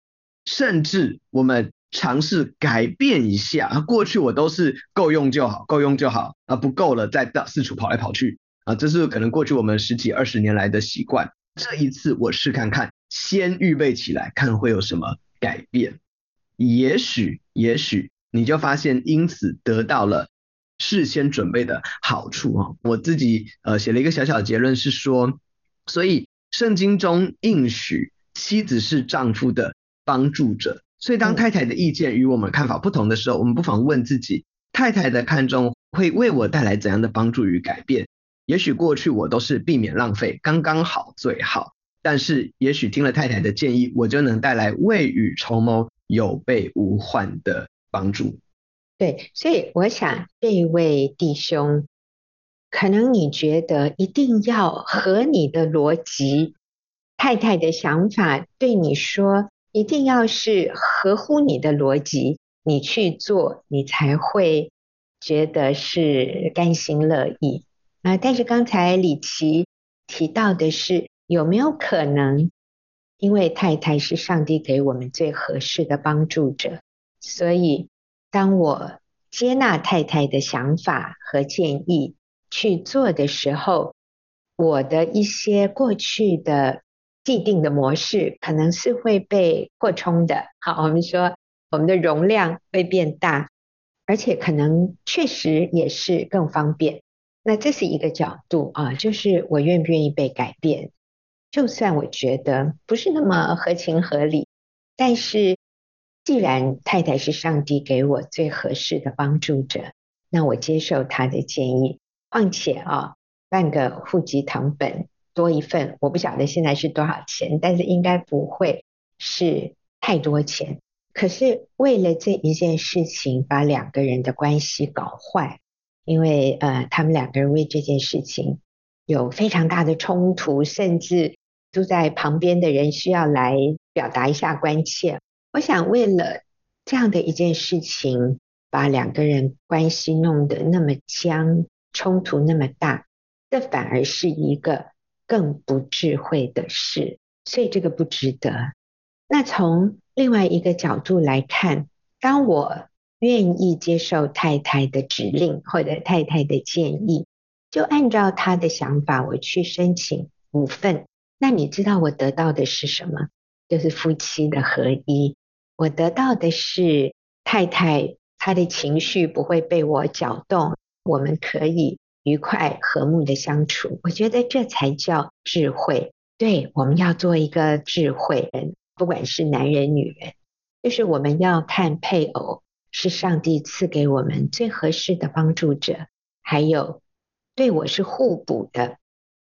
[0.45, 1.73] 甚至我们。
[1.93, 11.33] 尝试改变一下，过去我都是够用就好，够用就好啊，不够了再到四处跑来跑去啊，这是可能过去我们十几二十年来的习惯。
[11.57, 15.99] 这一次我试看看，先预备起来，看会有什么改变。
[16.57, 20.31] 也许，也许你就发现因此得到了
[20.79, 22.67] 事先准备的好处啊。
[22.83, 25.39] 我自己呃写了一个小小结论是说，
[25.87, 30.83] 所以圣经中应许妻子是丈夫的帮助者。
[30.99, 38.07] 所以，当太太的意见与我们看法不同的时候，我们不妨问自己：太太的看重会为我带来怎样的帮助与改变？
[38.45, 41.75] 也许过去我都是避免浪费，刚刚好最好。
[42.03, 48.39] 但是，也许听了太太的建议，我就能带来未雨绸缪、有备无患的帮助。
[48.99, 51.87] 对，所以我想这位弟兄，
[52.71, 56.55] 可能你觉得一定要合你的逻辑，
[57.17, 59.49] 太太的想法对你说。
[59.73, 64.73] 一定要是合乎你的逻辑，你去做，你才会
[65.21, 67.63] 觉得是甘心乐意
[68.03, 68.17] 啊。
[68.17, 69.69] 但是刚才李琦
[70.09, 72.51] 提到的是，有没有可能，
[73.17, 76.81] 因为太太是上帝给我们最合适的帮助者，
[77.21, 77.89] 所以
[78.33, 78.99] 当我
[79.31, 82.17] 接纳太太的想法和建议
[82.51, 83.95] 去做的时候，
[84.57, 86.83] 我的一些过去的。
[87.23, 91.37] 既定的模式可能是会被扩充的，好，我们说
[91.71, 93.51] 我们的容量会变大，
[94.07, 97.03] 而且可能确实也是更方便。
[97.43, 100.93] 那这是一个角度啊，就是我愿不愿意被改变，
[101.51, 104.47] 就算我觉得不是那么合情合理，
[104.97, 105.57] 但是
[106.25, 109.93] 既然太太是上帝给我最合适的帮助者，
[110.29, 111.99] 那我接受他的建议。
[112.29, 113.15] 况且啊，
[113.49, 115.09] 办个户籍堂本。
[115.33, 118.85] 多一份，我不晓得现在是多少钱，但是应该不会
[119.17, 120.81] 是太多钱。
[121.13, 125.61] 可是为了这一件事情，把两个人的关系搞坏，
[126.05, 128.59] 因为呃，他们两个人为这件事情
[129.07, 131.37] 有非常大的冲突，甚至
[131.73, 133.57] 住在旁边的人需要来
[133.93, 135.21] 表达一下关切。
[135.53, 136.43] 我想为了
[136.85, 138.39] 这样的一件事情，
[138.71, 143.07] 把两个人关系弄得那么僵，冲突那么大，
[143.51, 144.87] 这反而是一个
[145.27, 148.73] 更不智慧的事，所以这个不值得。
[149.29, 151.89] 那从另外一个角度来看，
[152.21, 152.89] 当我
[153.21, 157.27] 愿意接受太太的指令或者太太的建议，
[157.71, 161.07] 就按照她的想法我去申请五份，
[161.41, 163.29] 那你知道我得到的是什么？
[163.69, 165.37] 就是夫妻的合一。
[165.75, 168.17] 我得到的是太太。
[168.43, 174.01] 她的情绪不会被我搅动，我们可以愉快和睦的相处。
[174.03, 176.15] 我觉得这才叫智慧。
[176.39, 180.33] 对，我们要做一个智慧人，不管是男人女人，
[180.83, 186.07] 就是我们要看配偶是上帝赐给我们最合适的帮助者，
[186.41, 187.03] 还有
[187.55, 188.97] 对我是互补的。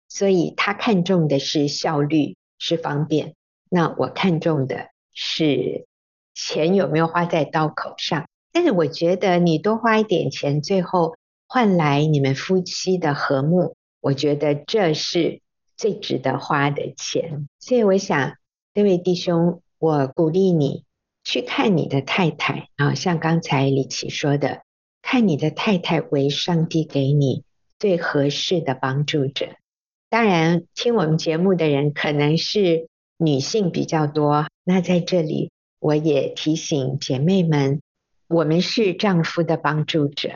[0.09, 3.35] 所以他看重的是效率，是方便，
[3.69, 5.85] 那我看重的是
[6.33, 8.27] 钱有没有花在刀口上。
[8.51, 11.15] 但是我觉得你多花一点钱，最后
[11.47, 15.41] 换来你们夫妻的和睦，我觉得这是
[15.77, 17.47] 最值得花的钱。
[17.59, 18.33] 所以我想，
[18.73, 20.83] 这位弟兄，我鼓励你
[21.23, 24.63] 去看你的太太啊，像刚才李琦说的，
[25.03, 27.43] 看你的太太为上帝给你
[27.77, 29.49] 最合适的帮助者。
[30.09, 32.87] 当然，听我们节目的人可能是
[33.17, 37.81] 女性比较多，那在这里我也提醒姐妹们。
[38.27, 40.35] 我们是丈夫的帮助者，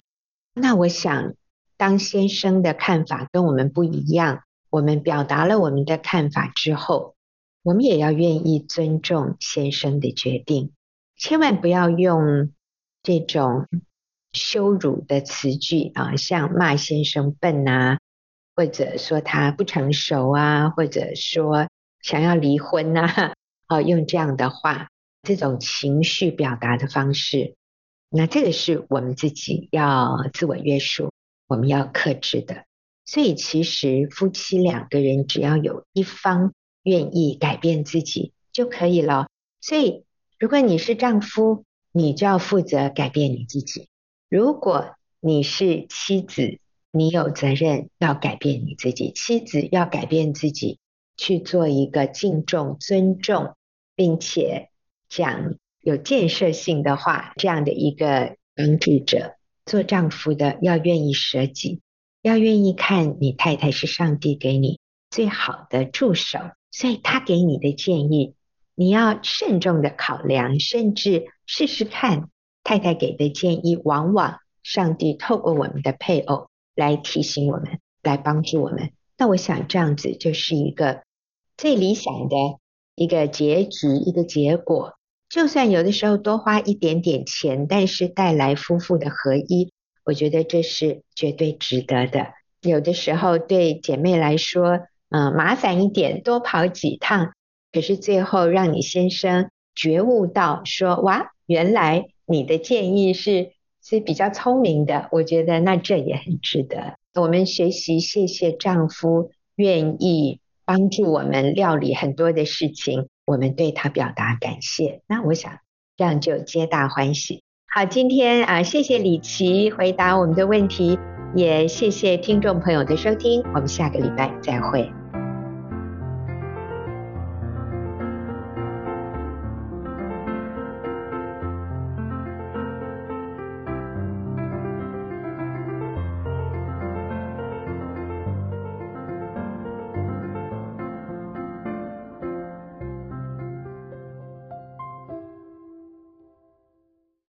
[0.55, 1.36] 那我想，
[1.78, 7.13] 当先生的看法跟我们不一样，我们表达了我们的看法之后，
[7.61, 10.71] 我们也要愿意尊重先生的决定，
[11.17, 12.51] 千万不要用
[13.03, 13.67] 这种
[14.32, 17.99] 羞辱的词句啊，像骂先生笨啊，
[18.56, 21.68] 或者说他不成熟啊，或者说
[22.01, 23.34] 想要离婚啊，
[23.68, 24.89] 啊，用这样的话，
[25.24, 27.56] 这种情绪表达的方式。
[28.10, 31.12] 那这个是我们自己要自我约束，
[31.47, 32.66] 我们要克制的。
[33.06, 39.28] 所以其实夫妻两个人只要有一方愿意改变自己就可以了。
[39.60, 40.06] 所以
[40.38, 43.88] 如果你是丈夫，你就要负责改变你自己；
[44.30, 46.60] 如果你是妻子，
[46.93, 49.11] 你有责任要改变你自己。
[49.13, 50.79] 妻子要改变自己，
[51.17, 53.55] 去做一个敬重、尊重，
[53.95, 54.69] 并且
[55.09, 55.55] 讲。
[55.85, 59.35] 有建设性的话，这样的一个帮助者，
[59.65, 61.81] 做丈夫的要愿意舍己，
[62.21, 64.79] 要愿意看你太太是上帝给你
[65.09, 66.39] 最好的助手，
[66.71, 68.33] 所以他给你的建议，
[68.75, 72.29] 你要慎重的考量，甚至试试看
[72.63, 78.91] 太太给的建议，往往上帝透过我们的配偶来提醒我们，来帮助我们。
[79.17, 81.03] 那我想这样子就是一个
[81.57, 82.36] 最理想的
[82.95, 84.93] 一个结局，一个结果。
[85.30, 89.71] 就算有的时候多花一点点钱，但是带来夫妇的合一，
[90.03, 92.28] 我觉得这是绝对值得的。
[92.61, 97.34] 有的时候对姐妹来说，嗯，麻烦一点，多跑几趟，
[97.71, 103.53] 可是最后让你先生觉悟到说，哇，原来你的建议是
[103.84, 106.95] 是比较聪明的，我觉得那这也很值得。
[107.15, 113.07] 我们学习，谢谢丈夫愿意帮助我们料理很多的事情。
[113.25, 115.59] 我们对他表达感谢，那我想
[115.95, 117.43] 这样就皆大欢喜。
[117.67, 120.97] 好，今天啊，谢谢李琦回答我们的问题，
[121.36, 125.03] 也谢谢听众朋友的收听，我们下个礼拜再会。